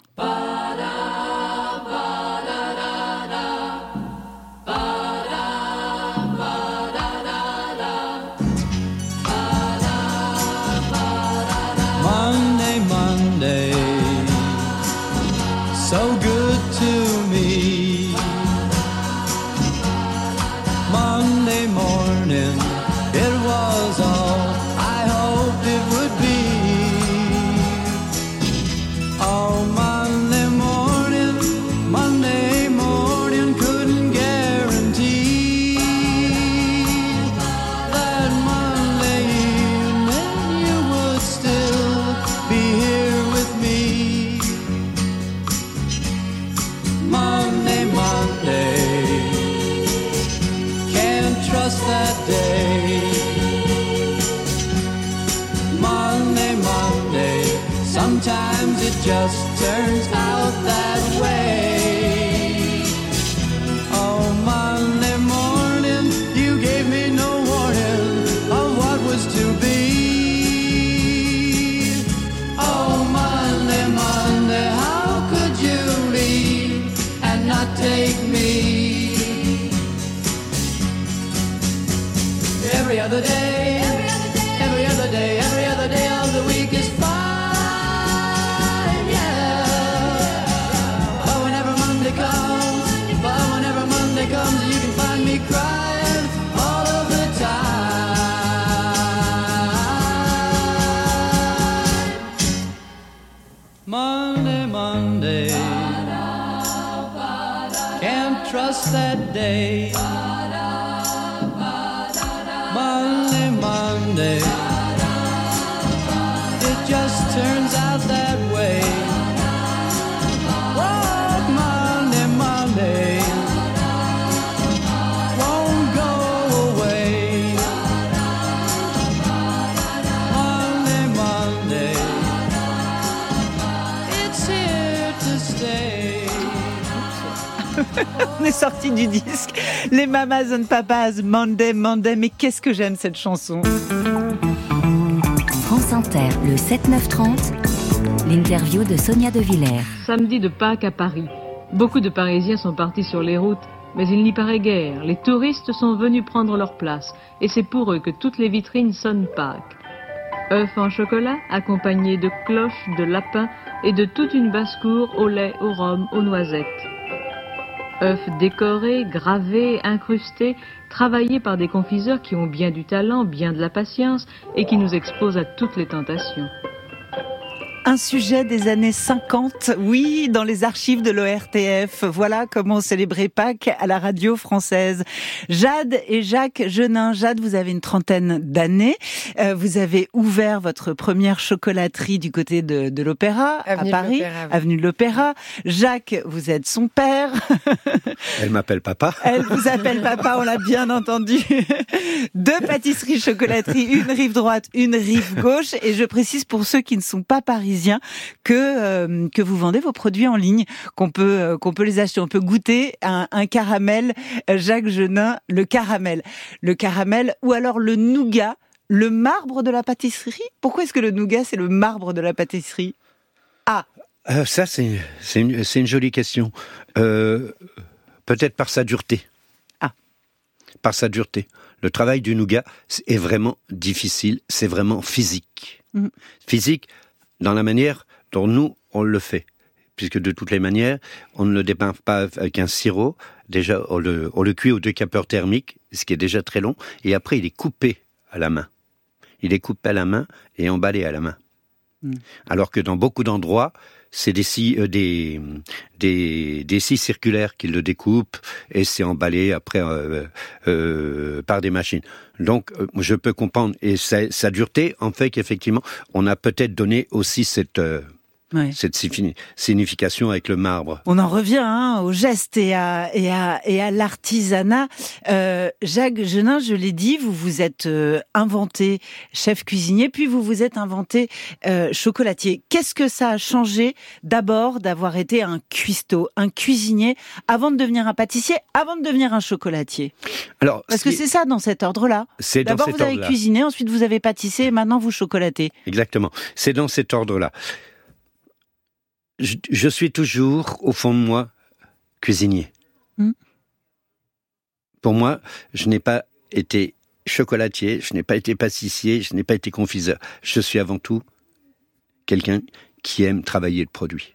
So 15.90 16.16
good 16.20 16.29
just 59.10 59.60
turns 59.60 60.06
out 60.12 60.52
that 60.62 60.89
that 108.92 109.32
day. 109.32 110.29
On 138.40 138.44
est 138.44 138.52
sorti 138.52 138.90
du 138.90 139.06
disque. 139.06 139.60
Les 139.90 140.06
Mamas 140.06 140.52
and 140.52 140.64
Papas, 140.64 141.22
Monday, 141.22 141.72
Monday. 141.72 142.16
Mais 142.16 142.28
qu'est-ce 142.28 142.60
que 142.60 142.72
j'aime 142.72 142.96
cette 142.96 143.16
chanson. 143.16 143.62
France 145.64 145.92
Inter, 145.92 146.28
le 146.46 146.56
7-9-30, 146.56 147.52
l'interview 148.28 148.84
de 148.84 148.96
Sonia 148.96 149.30
De 149.30 149.40
Villers. 149.40 149.84
Samedi 150.06 150.40
de 150.40 150.48
Pâques 150.48 150.84
à 150.84 150.90
Paris. 150.90 151.28
Beaucoup 151.72 152.00
de 152.00 152.08
Parisiens 152.08 152.56
sont 152.56 152.74
partis 152.74 153.04
sur 153.04 153.22
les 153.22 153.38
routes, 153.38 153.62
mais 153.94 154.08
il 154.08 154.22
n'y 154.22 154.32
paraît 154.32 154.58
guère. 154.58 155.04
Les 155.04 155.16
touristes 155.16 155.72
sont 155.72 155.96
venus 155.96 156.24
prendre 156.24 156.56
leur 156.56 156.76
place, 156.76 157.14
et 157.40 157.48
c'est 157.48 157.62
pour 157.62 157.92
eux 157.92 158.00
que 158.00 158.10
toutes 158.10 158.38
les 158.38 158.48
vitrines 158.48 158.92
sonnent 158.92 159.28
Pâques. 159.36 159.76
œufs 160.52 160.76
en 160.76 160.90
chocolat, 160.90 161.36
accompagnés 161.50 162.16
de 162.16 162.30
cloches, 162.46 162.88
de 162.98 163.04
lapins 163.04 163.48
et 163.84 163.92
de 163.92 164.04
toute 164.04 164.34
une 164.34 164.50
basse-cour 164.50 165.14
au 165.16 165.28
lait, 165.28 165.54
au 165.60 165.72
rhum, 165.72 166.08
aux 166.12 166.22
noisettes. 166.22 166.66
Œufs 168.02 168.38
décorés, 168.38 169.04
gravés, 169.04 169.80
incrustés, 169.84 170.56
travaillés 170.88 171.40
par 171.40 171.56
des 171.56 171.68
confiseurs 171.68 172.22
qui 172.22 172.34
ont 172.34 172.46
bien 172.46 172.70
du 172.70 172.84
talent, 172.84 173.24
bien 173.24 173.52
de 173.52 173.60
la 173.60 173.70
patience 173.70 174.26
et 174.56 174.64
qui 174.64 174.76
nous 174.76 174.94
exposent 174.94 175.38
à 175.38 175.44
toutes 175.44 175.76
les 175.76 175.86
tentations. 175.86 176.48
Un 177.90 177.96
sujet 177.96 178.44
des 178.44 178.68
années 178.68 178.92
50, 178.92 179.72
oui, 179.76 180.28
dans 180.30 180.44
les 180.44 180.62
archives 180.62 181.02
de 181.02 181.10
l'ORTF. 181.10 182.04
Voilà 182.04 182.46
comment 182.48 182.76
on 182.76 182.80
célébrait 182.80 183.28
Pâques 183.28 183.68
à 183.80 183.88
la 183.88 183.98
radio 183.98 184.36
française. 184.36 185.02
Jade 185.48 186.00
et 186.06 186.22
Jacques 186.22 186.62
Genin. 186.68 187.12
Jade, 187.14 187.40
vous 187.40 187.56
avez 187.56 187.72
une 187.72 187.80
trentaine 187.80 188.38
d'années. 188.38 188.96
Euh, 189.40 189.56
vous 189.56 189.76
avez 189.76 190.08
ouvert 190.12 190.60
votre 190.60 190.92
première 190.92 191.40
chocolaterie 191.40 192.20
du 192.20 192.30
côté 192.30 192.62
de, 192.62 192.90
de 192.90 193.02
l'Opéra, 193.02 193.58
à 193.66 193.78
Paris, 193.78 194.22
avenue 194.52 194.76
de 194.76 194.82
l'Opéra. 194.82 195.34
Jacques, 195.64 196.14
vous 196.24 196.48
êtes 196.48 196.68
son 196.68 196.86
père. 196.86 197.32
Elle 198.40 198.50
m'appelle 198.50 198.82
papa. 198.82 199.16
Elle 199.24 199.42
vous 199.42 199.66
appelle 199.66 200.00
papa, 200.00 200.36
on 200.38 200.42
l'a 200.42 200.58
bien 200.58 200.90
entendu. 200.90 201.38
Deux 202.36 202.60
pâtisseries 202.64 203.18
chocolateries, 203.18 203.82
une 203.82 204.12
rive 204.12 204.32
droite, 204.32 204.66
une 204.74 204.94
rive 204.94 205.40
gauche. 205.40 205.74
Et 205.82 205.92
je 205.94 206.04
précise 206.04 206.44
pour 206.44 206.64
ceux 206.64 206.82
qui 206.82 206.96
ne 206.96 207.02
sont 207.02 207.24
pas 207.24 207.42
parisiens, 207.42 207.79
Parisien 207.80 208.00
que 208.44 208.52
euh, 208.54 209.28
que 209.30 209.40
vous 209.40 209.56
vendez 209.56 209.80
vos 209.80 209.92
produits 209.92 210.28
en 210.28 210.36
ligne, 210.36 210.64
qu'on 210.96 211.10
peut 211.10 211.40
euh, 211.40 211.56
qu'on 211.56 211.72
peut 211.72 211.84
les 211.84 211.98
acheter, 211.98 212.20
on 212.20 212.28
peut 212.28 212.40
goûter 212.40 212.94
un, 213.00 213.26
un 213.30 213.46
caramel 213.46 214.12
Jacques 214.48 214.88
Genin, 214.88 215.38
le 215.48 215.64
caramel, 215.64 216.22
le 216.60 216.74
caramel 216.74 217.34
ou 217.42 217.52
alors 217.52 217.78
le 217.78 217.96
nougat, 217.96 218.56
le 218.88 219.08
marbre 219.08 219.62
de 219.62 219.70
la 219.70 219.82
pâtisserie. 219.82 220.42
Pourquoi 220.60 220.84
est-ce 220.84 220.92
que 220.92 221.00
le 221.00 221.10
nougat 221.10 221.44
c'est 221.44 221.56
le 221.56 221.68
marbre 221.68 222.12
de 222.12 222.20
la 222.20 222.34
pâtisserie? 222.34 222.94
Euh, 224.28 224.44
ça, 224.44 224.66
c'est 224.66 225.00
c'est 225.22 225.40
une, 225.40 225.86
jolie 225.86 226.10
question. 226.10 226.52
Peut-être 226.94 228.54
par 228.56 228.68
sa 228.68 228.84
dureté. 228.84 229.26
Ah. 229.80 229.92
Par 230.82 230.92
sa 230.92 231.08
dureté. 231.08 231.48
Le 231.82 231.90
travail 231.90 232.20
du 232.20 232.34
nougat 232.34 232.64
est 233.06 233.16
vraiment 233.16 233.56
difficile, 233.70 234.40
c'est 234.48 234.66
vraiment 234.66 235.00
physique. 235.00 235.82
Mhm. 235.94 236.10
Physique 236.46 236.88
dans 237.40 237.54
la 237.54 237.62
manière 237.62 238.06
dont 238.32 238.46
nous, 238.46 238.76
on 238.92 239.02
le 239.02 239.18
fait. 239.18 239.46
Puisque 239.96 240.18
de 240.18 240.30
toutes 240.32 240.50
les 240.50 240.60
manières, 240.60 240.98
on 241.34 241.44
ne 241.44 241.52
le 241.52 241.62
dépeint 241.62 241.94
pas 242.04 242.28
avec 242.36 242.58
un 242.58 242.66
sirop. 242.66 243.16
Déjà, 243.48 243.82
on 243.88 243.98
le, 243.98 244.30
on 244.34 244.42
le 244.42 244.54
cuit 244.54 244.72
au 244.72 244.80
décapeur 244.80 245.26
thermique, 245.26 245.76
ce 245.92 246.04
qui 246.04 246.12
est 246.14 246.16
déjà 246.16 246.42
très 246.42 246.60
long. 246.60 246.74
Et 247.04 247.14
après, 247.14 247.38
il 247.38 247.44
est 247.44 247.50
coupé 247.50 247.98
à 248.30 248.38
la 248.38 248.50
main. 248.50 248.68
Il 249.42 249.52
est 249.52 249.58
coupé 249.58 249.90
à 249.90 249.92
la 249.92 250.04
main 250.04 250.26
et 250.56 250.70
emballé 250.70 251.04
à 251.04 251.12
la 251.12 251.20
main. 251.20 251.36
Mhm. 252.02 252.14
Alors 252.48 252.70
que 252.70 252.80
dans 252.80 252.96
beaucoup 252.96 253.24
d'endroits, 253.24 253.72
c'est 254.10 254.32
des 254.32 254.42
scies, 254.42 254.76
euh, 254.78 254.88
des, 254.88 255.40
des, 255.98 256.64
des 256.64 256.80
circulaires 256.80 257.56
qui 257.56 257.68
le 257.68 257.82
découpent 257.82 258.36
et 258.72 258.84
c'est 258.84 259.04
emballé 259.04 259.52
après 259.52 259.80
euh, 259.80 260.24
euh, 260.66 261.42
par 261.42 261.60
des 261.60 261.70
machines. 261.70 262.02
Donc, 262.38 262.72
euh, 262.72 262.86
je 262.98 263.14
peux 263.14 263.32
comprendre. 263.32 263.74
Et 263.82 263.96
sa, 263.96 264.30
sa 264.30 264.50
dureté 264.50 264.94
en 265.00 265.12
fait 265.12 265.30
qu'effectivement, 265.30 265.82
on 266.14 266.26
a 266.26 266.36
peut-être 266.36 266.74
donné 266.74 267.06
aussi 267.10 267.44
cette, 267.44 267.78
euh, 267.78 268.00
Ouais. 268.52 268.70
cette 268.74 268.96
signi- 268.96 269.34
signification 269.56 270.30
avec 270.30 270.48
le 270.48 270.56
marbre. 270.56 271.00
On 271.06 271.18
en 271.18 271.28
revient 271.28 271.62
hein, 271.62 272.00
au 272.02 272.10
geste 272.12 272.56
et 272.56 272.74
à, 272.74 273.08
et 273.14 273.30
à, 273.30 273.60
et 273.64 273.80
à 273.80 273.90
l'artisanat. 273.90 274.88
Euh, 275.28 275.70
Jacques 275.82 276.22
Genin, 276.24 276.58
je 276.58 276.74
l'ai 276.74 276.92
dit, 276.92 277.16
vous 277.16 277.32
vous 277.32 277.62
êtes 277.62 277.86
euh, 277.86 278.20
inventé 278.34 278.98
chef 279.32 279.64
cuisinier, 279.64 280.08
puis 280.08 280.26
vous 280.26 280.42
vous 280.42 280.62
êtes 280.62 280.76
inventé 280.78 281.28
euh, 281.66 281.90
chocolatier. 281.92 282.62
Qu'est-ce 282.68 282.94
que 282.94 283.08
ça 283.08 283.30
a 283.30 283.38
changé 283.38 283.94
d'abord 284.24 284.80
d'avoir 284.80 285.16
été 285.16 285.42
un 285.42 285.60
cuistot, 285.70 286.28
un 286.36 286.48
cuisinier, 286.48 287.16
avant 287.46 287.70
de 287.70 287.76
devenir 287.76 288.08
un 288.08 288.14
pâtissier, 288.14 288.56
avant 288.74 288.96
de 288.96 289.02
devenir 289.02 289.32
un 289.32 289.40
chocolatier? 289.40 290.12
Alors, 290.60 290.82
Parce 290.88 291.00
ce 291.00 291.04
que 291.04 291.10
c'est 291.14 291.26
ça 291.28 291.44
dans 291.44 291.58
cet 291.60 291.82
ordre-là. 291.82 292.26
D'abord 292.64 292.90
vous 292.90 293.02
avez 293.02 293.20
cuisiné, 293.20 293.62
ensuite 293.62 293.88
vous 293.88 294.02
avez 294.02 294.18
pâtissé, 294.20 294.64
et 294.64 294.70
maintenant 294.70 294.98
vous 294.98 295.10
chocolatez. 295.12 295.70
Exactement. 295.86 296.30
C'est 296.56 296.72
dans 296.72 296.88
cet 296.88 297.14
ordre-là. 297.14 297.52
Je, 299.40 299.56
je 299.70 299.88
suis 299.88 300.12
toujours, 300.12 300.78
au 300.82 300.92
fond 300.92 301.12
de 301.12 301.18
moi, 301.18 301.50
cuisinier. 302.20 302.72
Hmm. 303.16 303.32
Pour 305.00 305.14
moi, 305.14 305.40
je 305.74 305.88
n'ai 305.88 305.98
pas 305.98 306.24
été 306.52 306.94
chocolatier, 307.26 308.00
je 308.00 308.14
n'ai 308.14 308.22
pas 308.22 308.36
été 308.36 308.54
pâtissier, 308.54 309.22
je 309.22 309.34
n'ai 309.34 309.44
pas 309.44 309.54
été 309.54 309.70
confiseur. 309.70 310.18
Je 310.42 310.60
suis 310.60 310.78
avant 310.78 310.98
tout 310.98 311.22
quelqu'un 312.26 312.60
qui 313.02 313.24
aime 313.24 313.42
travailler 313.42 313.82
le 313.82 313.90
produit. 313.90 314.34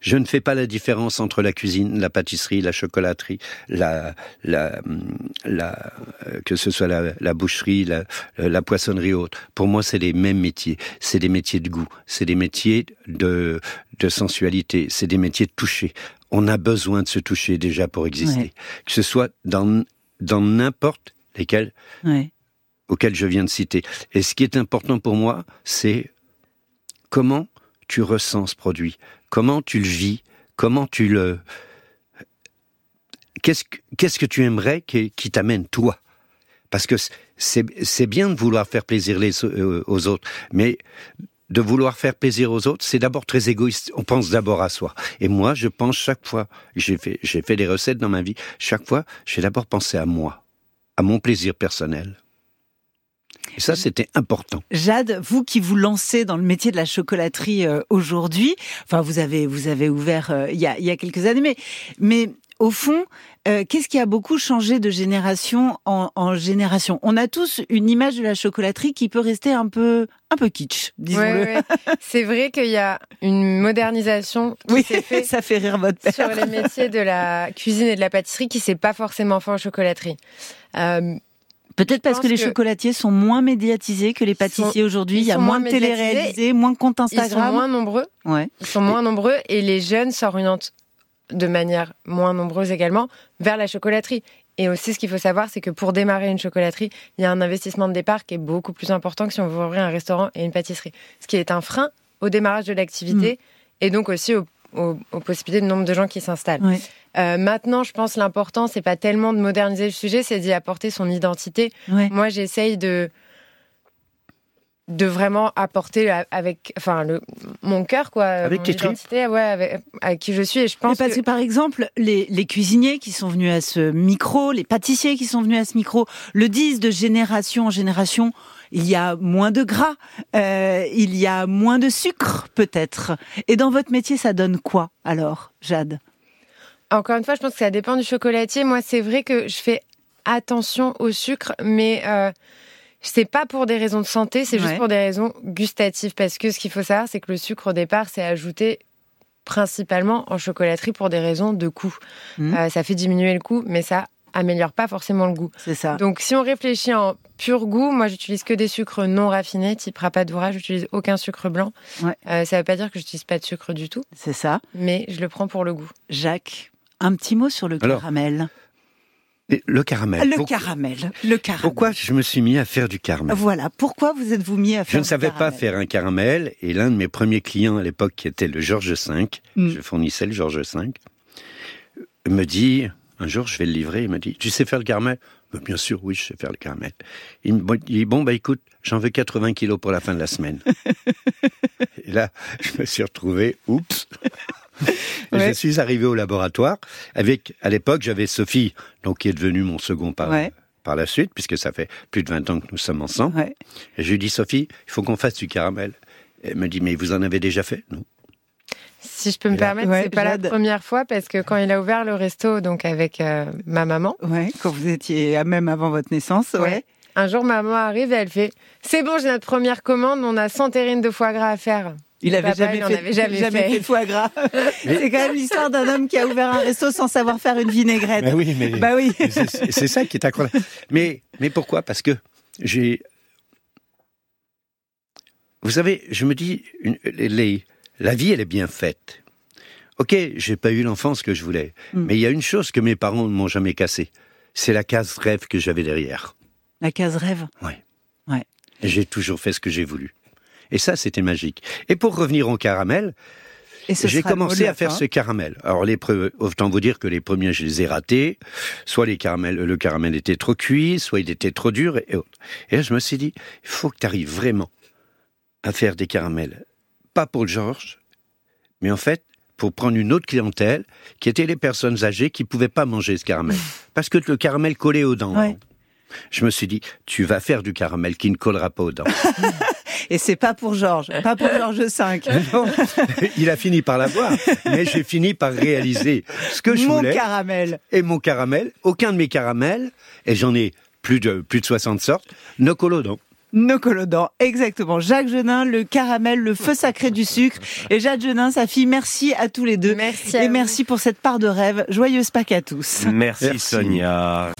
Je 0.00 0.16
ne 0.16 0.24
fais 0.24 0.40
pas 0.40 0.54
la 0.54 0.66
différence 0.66 1.20
entre 1.20 1.42
la 1.42 1.52
cuisine, 1.52 2.00
la 2.00 2.10
pâtisserie, 2.10 2.60
la 2.60 2.72
chocolaterie, 2.72 3.38
la, 3.68 4.14
la, 4.44 4.80
hum, 4.84 5.16
la, 5.44 5.92
euh, 6.26 6.40
que 6.44 6.56
ce 6.56 6.70
soit 6.70 6.88
la, 6.88 7.12
la 7.20 7.34
boucherie, 7.34 7.84
la, 7.84 8.04
euh, 8.38 8.48
la 8.48 8.62
poissonnerie 8.62 9.12
ou 9.14 9.20
autre. 9.20 9.38
Pour 9.54 9.66
moi, 9.68 9.82
c'est 9.82 9.98
les 9.98 10.12
mêmes 10.12 10.40
métiers. 10.40 10.76
C'est 11.00 11.18
des 11.18 11.28
métiers 11.28 11.60
de 11.60 11.68
goût. 11.68 11.86
C'est 12.06 12.24
des 12.24 12.34
métiers 12.34 12.86
de, 13.06 13.60
de 13.98 14.08
sensualité. 14.08 14.86
C'est 14.90 15.06
des 15.06 15.18
métiers 15.18 15.46
de 15.46 15.52
toucher. 15.54 15.92
On 16.30 16.48
a 16.48 16.56
besoin 16.56 17.02
de 17.02 17.08
se 17.08 17.18
toucher 17.18 17.58
déjà 17.58 17.86
pour 17.88 18.06
exister. 18.06 18.40
Ouais. 18.40 18.52
Que 18.84 18.92
ce 18.92 19.02
soit 19.02 19.30
dans, 19.44 19.84
dans 20.20 20.40
n'importe 20.40 21.14
lesquels 21.36 21.72
Ouais. 22.02 22.30
auxquels 22.88 23.14
je 23.14 23.26
viens 23.26 23.44
de 23.44 23.50
citer. 23.50 23.82
Et 24.12 24.22
ce 24.22 24.34
qui 24.34 24.42
est 24.44 24.56
important 24.56 24.98
pour 24.98 25.14
moi, 25.16 25.44
c'est 25.64 26.10
comment 27.10 27.46
tu 27.88 28.02
ressens 28.02 28.48
ce 28.48 28.56
produit, 28.56 28.98
comment 29.36 29.60
tu 29.60 29.80
le 29.80 29.86
vis, 29.86 30.22
comment 30.56 30.86
tu 30.86 31.08
le... 31.08 31.38
Qu'est-ce 33.42 34.18
que, 34.18 34.24
tu 34.24 34.42
aimerais 34.44 34.80
qui, 34.80 35.30
t'amène 35.30 35.68
toi? 35.68 35.98
Parce 36.70 36.86
que 36.86 36.96
c'est, 37.36 37.66
c'est 37.84 38.06
bien 38.06 38.30
de 38.30 38.34
vouloir 38.34 38.66
faire 38.66 38.86
plaisir 38.86 39.18
les, 39.18 39.44
euh, 39.44 39.84
aux 39.86 40.06
autres, 40.06 40.26
mais 40.54 40.78
de 41.50 41.60
vouloir 41.60 41.98
faire 41.98 42.14
plaisir 42.14 42.50
aux 42.50 42.66
autres, 42.66 42.82
c'est 42.82 42.98
d'abord 42.98 43.26
très 43.26 43.50
égoïste. 43.50 43.92
On 43.94 44.04
pense 44.04 44.30
d'abord 44.30 44.62
à 44.62 44.70
soi. 44.70 44.94
Et 45.20 45.28
moi, 45.28 45.52
je 45.52 45.68
pense 45.68 45.96
chaque 45.96 46.26
fois, 46.26 46.48
j'ai 46.74 46.96
fait, 46.96 47.18
j'ai 47.22 47.42
fait 47.42 47.56
des 47.56 47.68
recettes 47.68 47.98
dans 47.98 48.08
ma 48.08 48.22
vie, 48.22 48.36
chaque 48.58 48.88
fois, 48.88 49.04
j'ai 49.26 49.42
d'abord 49.42 49.66
pensé 49.66 49.98
à 49.98 50.06
moi, 50.06 50.44
à 50.96 51.02
mon 51.02 51.20
plaisir 51.20 51.54
personnel. 51.54 52.16
Et 53.56 53.60
ça, 53.60 53.76
c'était 53.76 54.08
important. 54.14 54.62
Jade, 54.70 55.20
vous 55.22 55.44
qui 55.44 55.60
vous 55.60 55.76
lancez 55.76 56.24
dans 56.24 56.36
le 56.36 56.42
métier 56.42 56.70
de 56.70 56.76
la 56.76 56.84
chocolaterie 56.84 57.66
euh, 57.66 57.80
aujourd'hui, 57.90 58.54
enfin 58.84 59.00
vous 59.00 59.18
avez 59.18 59.46
vous 59.46 59.68
avez 59.68 59.88
ouvert 59.88 60.30
euh, 60.30 60.46
il 60.50 60.58
y, 60.58 60.66
a, 60.66 60.78
il 60.78 60.84
y 60.84 60.90
a 60.90 60.96
quelques 60.96 61.26
années, 61.26 61.40
mais 61.40 61.56
mais 61.98 62.30
au 62.58 62.70
fond, 62.70 63.04
euh, 63.48 63.64
qu'est-ce 63.68 63.86
qui 63.86 63.98
a 63.98 64.06
beaucoup 64.06 64.38
changé 64.38 64.80
de 64.80 64.88
génération 64.88 65.76
en, 65.84 66.10
en 66.14 66.34
génération? 66.36 66.98
On 67.02 67.16
a 67.18 67.28
tous 67.28 67.60
une 67.68 67.90
image 67.90 68.16
de 68.16 68.22
la 68.22 68.34
chocolaterie 68.34 68.94
qui 68.94 69.10
peut 69.10 69.20
rester 69.20 69.52
un 69.52 69.68
peu 69.68 70.06
un 70.30 70.36
peu 70.36 70.48
kitsch, 70.48 70.92
disons-le. 70.96 71.40
Ouais, 71.40 71.54
ouais. 71.56 71.62
C'est 72.00 72.22
vrai 72.24 72.50
qu'il 72.50 72.66
y 72.66 72.78
a 72.78 72.98
une 73.22 73.60
modernisation 73.60 74.56
qui 74.66 74.74
Oui, 74.74 74.82
faite 74.82 75.26
ça 75.26 75.42
fait 75.42 75.58
rire 75.58 75.76
votre 75.78 75.98
père. 75.98 76.14
sur 76.14 76.28
les 76.28 76.46
métiers 76.46 76.88
de 76.88 76.98
la 76.98 77.50
cuisine 77.54 77.86
et 77.88 77.94
de 77.94 78.00
la 78.00 78.10
pâtisserie 78.10 78.48
qui 78.48 78.58
s'est 78.60 78.74
pas 78.74 78.94
forcément 78.94 79.38
fait 79.40 79.50
en 79.50 79.58
chocolaterie. 79.58 80.16
Euh, 80.76 81.14
Peut-être 81.76 82.02
parce 82.02 82.20
que 82.20 82.26
les 82.26 82.36
chocolatiers 82.38 82.92
sont 82.94 83.10
moins 83.10 83.42
médiatisés 83.42 84.14
que 84.14 84.24
les 84.24 84.34
pâtissiers 84.34 84.82
aujourd'hui. 84.82 85.18
Il 85.20 85.24
y 85.24 85.32
a 85.32 85.38
moins 85.38 85.60
de 85.60 85.68
télé 85.68 85.92
réalisées, 85.94 86.52
moins 86.54 86.72
de 86.72 86.78
comptes 86.78 86.96
ils 87.12 87.16
sont 87.16 87.20
Instagram. 87.22 87.52
moins 87.54 87.68
nombreux. 87.68 88.06
Ouais. 88.24 88.48
Ils 88.60 88.66
sont 88.66 88.80
moins 88.80 89.02
nombreux 89.02 89.36
et 89.48 89.60
les 89.62 89.80
jeunes 89.80 90.10
s'orientent 90.10 90.72
de 91.32 91.46
manière 91.46 91.92
moins 92.06 92.32
nombreuse 92.34 92.70
également 92.70 93.08
vers 93.40 93.56
la 93.56 93.66
chocolaterie. 93.66 94.22
Et 94.58 94.70
aussi, 94.70 94.94
ce 94.94 94.98
qu'il 94.98 95.10
faut 95.10 95.18
savoir, 95.18 95.48
c'est 95.50 95.60
que 95.60 95.68
pour 95.70 95.92
démarrer 95.92 96.30
une 96.30 96.38
chocolaterie, 96.38 96.88
il 97.18 97.22
y 97.22 97.24
a 97.26 97.30
un 97.30 97.40
investissement 97.42 97.88
de 97.88 97.92
départ 97.92 98.24
qui 98.24 98.34
est 98.34 98.38
beaucoup 98.38 98.72
plus 98.72 98.90
important 98.90 99.26
que 99.26 99.34
si 99.34 99.40
on 99.42 99.48
veut 99.48 99.62
ouvrir 99.66 99.82
un 99.82 99.90
restaurant 99.90 100.30
et 100.34 100.44
une 100.46 100.52
pâtisserie. 100.52 100.92
Ce 101.20 101.26
qui 101.26 101.36
est 101.36 101.50
un 101.50 101.60
frein 101.60 101.90
au 102.22 102.30
démarrage 102.30 102.64
de 102.64 102.72
l'activité 102.72 103.32
Mm. 103.34 103.84
et 103.84 103.90
donc 103.90 104.08
aussi 104.08 104.34
au- 104.34 104.46
au- 104.74 104.96
aux 105.12 105.20
possibilités 105.20 105.60
de 105.60 105.66
nombre 105.66 105.84
de 105.84 105.92
gens 105.92 106.06
qui 106.06 106.22
s'installent. 106.22 106.62
Ouais. 106.64 106.80
Euh, 107.18 107.38
maintenant, 107.38 107.82
je 107.82 107.92
pense 107.92 108.16
l'important, 108.16 108.66
c'est 108.66 108.82
pas 108.82 108.96
tellement 108.96 109.32
de 109.32 109.38
moderniser 109.38 109.86
le 109.86 109.90
sujet, 109.90 110.22
c'est 110.22 110.38
d'y 110.38 110.52
apporter 110.52 110.90
son 110.90 111.08
identité. 111.08 111.72
Ouais. 111.88 112.08
Moi, 112.10 112.28
j'essaye 112.28 112.76
de 112.76 113.10
de 114.88 115.06
vraiment 115.06 115.50
apporter 115.56 116.10
avec 116.30 116.72
enfin 116.78 117.02
le 117.02 117.20
mon 117.62 117.84
cœur 117.84 118.12
quoi 118.12 118.24
Avec 118.24 118.60
mon 118.60 118.66
identité 118.66 119.26
ouais 119.26 119.40
avec, 119.40 119.82
avec 120.00 120.20
qui 120.20 120.32
je 120.32 120.42
suis 120.42 120.60
et 120.60 120.68
je 120.68 120.76
Mais 120.80 120.90
pense 120.90 120.98
parce 120.98 121.10
que, 121.10 121.16
que, 121.16 121.24
par 121.24 121.38
exemple, 121.38 121.90
les, 121.96 122.26
les 122.30 122.46
cuisiniers 122.46 123.00
qui 123.00 123.10
sont 123.10 123.28
venus 123.28 123.52
à 123.52 123.60
ce 123.60 123.90
micro, 123.90 124.52
les 124.52 124.62
pâtissiers 124.62 125.16
qui 125.16 125.24
sont 125.24 125.42
venus 125.42 125.58
à 125.58 125.64
ce 125.64 125.76
micro, 125.76 126.06
le 126.34 126.48
disent 126.48 126.78
de 126.78 126.90
génération 126.90 127.66
en 127.66 127.70
génération. 127.70 128.32
Il 128.72 128.84
y 128.86 128.94
a 128.94 129.16
moins 129.16 129.50
de 129.50 129.62
gras, 129.62 129.94
euh, 130.34 130.84
il 130.92 131.16
y 131.16 131.26
a 131.26 131.46
moins 131.46 131.78
de 131.78 131.88
sucre 131.88 132.48
peut-être. 132.54 133.12
Et 133.48 133.56
dans 133.56 133.70
votre 133.70 133.90
métier, 133.90 134.16
ça 134.16 134.32
donne 134.32 134.58
quoi 134.58 134.90
alors, 135.04 135.52
Jade? 135.60 135.98
Encore 136.90 137.16
une 137.16 137.24
fois 137.24 137.34
je 137.34 137.40
pense 137.40 137.52
que 137.52 137.58
ça 137.58 137.70
dépend 137.70 137.96
du 137.96 138.04
chocolatier 138.04 138.64
moi 138.64 138.80
c'est 138.82 139.00
vrai 139.00 139.22
que 139.24 139.48
je 139.48 139.56
fais 139.56 139.80
attention 140.24 140.94
au 140.98 141.10
sucre 141.12 141.52
mais 141.62 142.02
euh, 142.06 142.30
c'est 143.00 143.24
pas 143.24 143.46
pour 143.46 143.66
des 143.66 143.76
raisons 143.78 144.00
de 144.00 144.06
santé 144.06 144.44
c'est 144.44 144.58
juste 144.58 144.70
Ouais. 144.72 144.76
pour 144.78 144.88
des 144.88 144.96
raisons 144.96 145.32
gustatives 145.44 146.14
parce 146.14 146.38
que 146.38 146.50
ce 146.50 146.58
qu'il 146.58 146.70
faut 146.70 146.82
savoir 146.82 147.08
c'est 147.08 147.20
que 147.20 147.30
le 147.32 147.38
sucre 147.38 147.68
au 147.68 147.72
départ 147.72 148.08
c'est 148.08 148.22
ajouté 148.22 148.78
principalement 149.44 150.24
en 150.32 150.38
chocolaterie 150.38 150.92
pour 150.92 151.08
des 151.08 151.20
raisons 151.20 151.52
de 151.52 151.68
coût 151.68 151.96
Mhm. 152.38 152.54
Euh, 152.54 152.68
ça 152.68 152.82
fait 152.82 152.94
diminuer 152.94 153.32
le 153.34 153.40
coût 153.40 153.62
mais 153.66 153.82
ça 153.82 154.06
améliore 154.32 154.72
pas 154.72 154.86
forcément 154.88 155.26
le 155.26 155.32
goût 155.32 155.50
C'est 155.56 155.74
ça. 155.74 155.96
Donc, 155.96 156.20
si 156.20 156.34
on 156.36 156.42
réfléchit 156.42 156.92
en 156.92 157.14
pur 157.38 157.64
goût, 157.66 157.90
moi, 157.90 158.06
j'utilise 158.06 158.42
que 158.44 158.52
des 158.52 158.68
sucres 158.68 159.06
non 159.06 159.30
raffinés, 159.30 159.76
type 159.76 159.96
rapadura. 159.96 160.52
J'utilise 160.52 160.86
aucun 160.92 161.16
sucre 161.16 161.48
blanc. 161.48 161.72
Ouais. 162.02 162.14
Euh, 162.26 162.44
ça 162.44 162.58
veut 162.58 162.64
pas 162.64 162.76
dire 162.76 162.90
que 162.90 162.98
j'utilise 162.98 163.24
pas 163.24 163.38
de 163.38 163.44
sucre 163.46 163.72
du 163.72 163.88
tout, 163.88 164.02
C'est 164.14 164.34
ça. 164.34 164.60
mais 164.74 165.06
je 165.08 165.20
le 165.22 165.30
prends 165.30 165.48
pour 165.48 165.64
le 165.64 165.72
goût. 165.72 165.88
Jacques, 166.10 166.70
un 167.00 167.14
petit 167.16 167.36
mot 167.36 167.48
sur 167.50 167.68
le 167.68 167.78
Alors, 167.82 168.00
caramel. 168.00 168.48
Le 169.66 169.84
caramel. 169.84 170.28
Le 170.28 170.36
Pour- 170.36 170.46
caramel. 170.48 171.12
Le 171.22 171.36
caramel. 171.36 171.62
Pourquoi 171.62 171.92
je 171.92 172.12
me 172.12 172.22
suis 172.22 172.40
mis 172.42 172.58
à 172.58 172.64
faire 172.64 172.88
du 172.88 172.98
caramel 172.98 173.36
Voilà. 173.36 173.70
Pourquoi 173.70 174.12
vous 174.12 174.32
êtes-vous 174.32 174.56
mis 174.56 174.74
à 174.76 174.84
faire 174.84 174.92
Je 174.94 174.98
ne 174.98 175.04
savais 175.04 175.30
pas 175.30 175.52
faire 175.52 175.76
un 175.76 175.86
caramel 175.86 176.54
et 176.62 176.72
l'un 176.72 176.90
de 176.90 176.96
mes 176.96 177.06
premiers 177.06 177.40
clients 177.40 177.76
à 177.76 177.82
l'époque, 177.84 178.14
qui 178.16 178.26
était 178.26 178.48
le 178.48 178.60
Georges 178.60 178.92
V, 179.08 179.28
Mm. 179.54 179.68
je 179.70 179.80
fournissais 179.82 180.26
le 180.26 180.32
Georges 180.32 180.58
V, 180.74 180.90
me 182.28 182.44
dit, 182.44 182.88
un 183.20 183.28
jour 183.28 183.46
je 183.46 183.56
vais 183.58 183.66
le 183.66 183.72
livrer, 183.72 184.02
il 184.02 184.08
me 184.10 184.18
dit, 184.18 184.34
tu 184.34 184.50
sais 184.50 184.64
faire 184.64 184.80
le 184.80 184.84
caramel? 184.84 185.18
Ben, 185.52 185.60
Bien 185.60 185.76
sûr, 185.76 186.00
oui, 186.02 186.16
je 186.16 186.24
sais 186.24 186.34
faire 186.36 186.50
le 186.50 186.56
caramel. 186.56 186.90
Il 187.44 187.54
me 187.54 187.76
dit, 187.78 188.04
bon, 188.04 188.24
bah 188.24 188.32
écoute, 188.32 188.60
j'en 188.82 188.98
veux 188.98 189.10
80 189.10 189.52
kilos 189.52 189.78
pour 189.80 189.92
la 189.92 190.00
fin 190.00 190.12
de 190.12 190.18
la 190.18 190.26
semaine. 190.26 190.58
Et 192.04 192.10
là, 192.10 192.30
je 192.60 192.80
me 192.80 192.84
suis 192.84 193.04
retrouvé, 193.04 193.56
oups. 193.68 194.08
Ouais. 195.32 195.48
Je 195.48 195.52
suis 195.52 195.80
arrivé 195.80 196.04
au 196.04 196.14
laboratoire 196.14 196.76
avec, 197.14 197.54
à 197.62 197.68
l'époque, 197.70 198.02
j'avais 198.02 198.26
Sophie, 198.26 198.74
donc 199.02 199.18
qui 199.18 199.28
est 199.28 199.32
devenue 199.32 199.62
mon 199.62 199.78
second 199.78 200.12
par, 200.12 200.30
Ouais. 200.30 200.52
par 200.84 200.94
la 200.96 201.06
suite, 201.06 201.32
puisque 201.34 201.58
ça 201.58 201.72
fait 201.72 201.88
plus 202.10 202.22
de 202.22 202.30
20 202.30 202.48
ans 202.50 202.60
que 202.60 202.66
nous 202.70 202.78
sommes 202.78 203.02
ensemble. 203.02 203.36
Ouais. 203.36 203.54
Et 203.98 204.02
je 204.04 204.10
lui 204.10 204.18
dis, 204.18 204.28
Sophie, 204.30 204.68
il 204.70 204.90
faut 204.92 205.02
qu'on 205.02 205.16
fasse 205.16 205.34
du 205.34 205.48
caramel. 205.48 205.92
Elle 206.44 206.56
me 206.56 206.68
dit, 206.68 206.80
mais 206.80 206.94
vous 206.94 207.12
en 207.12 207.22
avez 207.22 207.40
déjà 207.40 207.62
fait? 207.62 207.82
Non. 207.90 208.04
Si 209.00 209.30
je 209.30 209.38
peux 209.38 209.48
me 209.48 209.54
là- 209.54 209.66
permettre, 209.66 209.88
Ouais, 209.88 210.02
c'est 210.04 210.10
pas 210.10 210.24
la 210.24 210.38
première 210.38 210.82
fois 210.82 211.04
parce 211.04 211.26
que 211.28 211.40
quand 211.42 211.56
il 211.56 211.70
a 211.70 211.80
ouvert 211.80 212.04
le 212.04 212.14
resto, 212.14 212.60
donc 212.60 212.84
avec 212.84 213.20
euh, 213.20 213.46
ma 213.64 213.84
maman, 213.84 214.16
Ouais, 214.22 214.50
quand 214.62 214.70
vous 214.70 214.88
étiez, 214.88 215.36
ah, 215.36 215.44
même 215.44 215.68
avant 215.68 215.90
votre 215.90 216.12
naissance, 216.12 216.52
ouais. 216.54 216.60
Ouais. 216.60 216.84
un 217.14 217.28
jour 217.28 217.44
ma 217.44 217.62
maman 217.62 217.74
arrive 217.76 218.12
et 218.12 218.16
elle 218.16 218.28
fait 218.28 218.52
C'est 218.82 219.02
bon, 219.02 219.18
j'ai 219.18 219.28
notre 219.28 219.46
première 219.46 219.82
commande, 219.82 220.20
on 220.24 220.36
a 220.36 220.48
100 220.48 220.70
terrines 220.70 221.00
de 221.00 221.10
foie 221.10 221.32
gras 221.32 221.50
à 221.50 221.56
faire. 221.56 221.94
Il 222.22 222.34
avait 222.34 222.48
Papa, 222.50 222.54
jamais 222.72 222.78
fait, 222.78 222.98
avait 222.98 223.12
jamais 223.12 223.68
fait. 223.70 223.80
foie 223.82 224.04
gras. 224.06 224.30
C'est 224.82 225.10
quand 225.10 225.18
même 225.18 225.34
l'histoire 225.34 225.68
d'un 225.70 225.86
homme 225.86 226.08
qui 226.08 226.16
a 226.18 226.26
ouvert 226.26 226.48
un 226.50 226.58
resto 226.60 226.90
sans 226.90 227.08
savoir 227.08 227.38
faire 227.40 227.58
une 227.58 227.70
vinaigrette. 227.70 228.24
Mais 228.24 228.32
oui, 228.32 228.54
mais 228.58 228.68
Bah 228.70 228.94
oui. 228.96 229.12
c'est 229.70 229.88
ça 229.88 230.04
qui 230.06 230.16
est 230.16 230.24
incroyable. 230.24 230.58
Mais, 230.90 231.22
mais 231.40 231.50
pourquoi? 231.50 231.82
Parce 231.82 232.00
que 232.02 232.12
j'ai. 232.60 233.02
Vous 235.62 235.72
savez, 235.72 236.02
je 236.10 236.24
me 236.24 236.34
dis, 236.34 236.62
une- 236.80 236.98
les- 237.04 237.28
les- 237.28 237.64
la 237.98 238.14
vie, 238.14 238.32
elle 238.32 238.40
est 238.40 238.44
bien 238.44 238.66
faite. 238.66 239.22
Ok, 239.98 240.14
j'ai 240.36 240.56
pas 240.56 240.70
eu 240.72 240.82
l'enfance 240.82 241.22
que 241.22 241.34
je 241.34 241.42
voulais, 241.44 241.72
Mm. 241.94 242.04
mais 242.04 242.14
il 242.16 242.20
y 242.20 242.26
a 242.26 242.30
une 242.30 242.42
chose 242.42 242.70
que 242.70 242.80
mes 242.80 242.96
parents 242.96 243.24
ne 243.24 243.28
m'ont 243.32 243.48
jamais 243.48 243.74
cassée. 243.74 244.10
C'est 244.54 244.72
la 244.72 244.84
case 244.84 245.16
rêve 245.18 245.46
que 245.48 245.58
j'avais 245.58 245.82
derrière. 245.82 246.36
La 246.80 246.92
case 246.92 247.16
rêve? 247.16 247.46
Et 248.82 248.88
j'ai 248.88 249.06
toujours 249.06 249.40
fait 249.40 249.54
ce 249.54 249.60
que 249.60 249.70
j'ai 249.70 249.84
voulu. 249.86 250.12
Et 250.70 250.78
ça, 250.78 250.96
c'était 250.96 251.22
magique. 251.22 251.62
Et 251.88 251.96
pour 251.96 252.16
revenir 252.16 252.48
au 252.48 252.56
caramel, 252.56 253.14
j'ai 253.88 254.22
commencé 254.22 254.66
à 254.66 254.74
faire 254.74 254.90
ce 254.92 255.04
caramel. 255.04 255.56
Alors, 255.62 255.84
les 255.84 255.96
pre- 255.96 256.30
autant 256.38 256.68
vous 256.68 256.80
dire 256.80 256.98
que 256.98 257.06
les 257.06 257.20
premiers, 257.20 257.52
je 257.52 257.64
les 257.64 257.82
ai 257.82 257.86
ratés. 257.86 258.38
Soit 258.84 259.06
les 259.06 259.16
caramels, 259.16 259.56
le 259.56 259.76
caramel 259.76 260.16
était 260.16 260.36
trop 260.36 260.54
cuit, 260.54 260.98
soit 260.98 261.20
il 261.20 261.30
était 261.30 261.52
trop 261.52 261.70
dur 261.70 261.98
et 262.08 262.16
autres. 262.16 262.38
Et 262.70 262.76
là, 262.76 262.82
je 262.82 262.92
me 262.94 262.98
suis 262.98 263.16
dit, 263.18 263.32
il 263.36 263.68
faut 263.68 263.90
que 263.90 263.98
tu 264.00 264.06
arrives 264.06 264.30
vraiment 264.30 264.70
à 265.62 265.72
faire 265.72 265.94
des 265.96 266.06
caramels. 266.06 266.64
Pas 267.14 267.26
pour 267.26 267.42
le 267.44 267.48
Georges, 267.48 267.98
mais 268.80 268.90
en 268.90 268.96
fait, 268.96 269.22
pour 269.56 269.72
prendre 269.72 269.96
une 269.96 270.12
autre 270.12 270.26
clientèle, 270.26 270.84
qui 271.20 271.28
étaient 271.28 271.46
les 271.46 271.56
personnes 271.56 272.04
âgées 272.04 272.30
qui 272.30 272.44
pouvaient 272.44 272.68
pas 272.68 272.84
manger 272.86 273.16
ce 273.16 273.24
caramel. 273.24 273.56
Parce 273.94 274.08
que 274.08 274.18
le 274.26 274.36
caramel 274.36 274.76
collait 274.76 275.04
aux 275.04 275.16
dents. 275.16 275.34
Ouais. 275.34 275.56
Je 276.30 276.44
me 276.44 276.50
suis 276.50 276.66
dit, 276.66 276.80
tu 277.06 277.24
vas 277.24 277.40
faire 277.40 277.62
du 277.62 277.72
caramel 277.72 278.16
qui 278.16 278.30
ne 278.30 278.36
collera 278.36 278.70
pas 278.70 278.82
aux 278.82 278.92
dents. 278.92 279.04
Et 280.10 280.18
c'est 280.18 280.36
pas 280.36 280.54
pour 280.54 280.74
Georges, 280.74 281.10
pas 281.22 281.36
pour 281.36 281.48
Georges 281.48 281.78
V. 281.78 282.20
Non, 282.52 282.66
il 283.36 283.50
a 283.50 283.56
fini 283.56 283.82
par 283.82 283.98
l'avoir, 283.98 284.32
mais 284.66 284.84
j'ai 284.84 285.02
fini 285.02 285.34
par 285.34 285.52
réaliser 285.52 286.24
ce 286.52 286.62
que 286.62 286.76
je 286.76 286.86
Mon 286.86 286.98
voulais. 286.98 287.14
caramel. 287.14 287.80
Et 287.92 288.02
mon 288.02 288.18
caramel, 288.18 288.72
aucun 288.82 289.12
de 289.12 289.16
mes 289.18 289.28
caramels, 289.28 289.90
et 290.26 290.34
j'en 290.34 290.54
ai 290.54 290.72
plus 291.02 291.20
de, 291.20 291.44
plus 291.46 291.60
de 291.60 291.66
60 291.66 292.00
sortes, 292.00 292.26
ne 292.58 292.72
dents. 292.72 293.18
Nos 293.52 293.78
collodants, 293.78 294.28
exactement. 294.40 294.98
Jacques 295.00 295.28
Genin, 295.28 295.64
le 295.64 295.84
caramel, 295.84 296.40
le 296.40 296.54
feu 296.54 296.74
sacré 296.74 297.10
du 297.10 297.24
sucre. 297.24 297.56
Et 297.90 298.00
Jacques 298.00 298.20
Genin, 298.20 298.50
sa 298.50 298.66
fille, 298.66 298.86
merci 298.86 299.34
à 299.38 299.48
tous 299.48 299.64
les 299.64 299.76
deux. 299.76 299.94
Merci 299.94 300.36
Et 300.36 300.46
vous. 300.48 300.52
merci 300.52 300.84
pour 300.84 300.98
cette 300.98 301.18
part 301.18 301.38
de 301.38 301.46
rêve. 301.46 301.84
Joyeuse 301.88 302.30
Pâques 302.30 302.52
à 302.52 302.60
tous. 302.60 303.04
Merci, 303.06 303.44
Merci. 303.46 303.58
Sonia. 303.60 304.52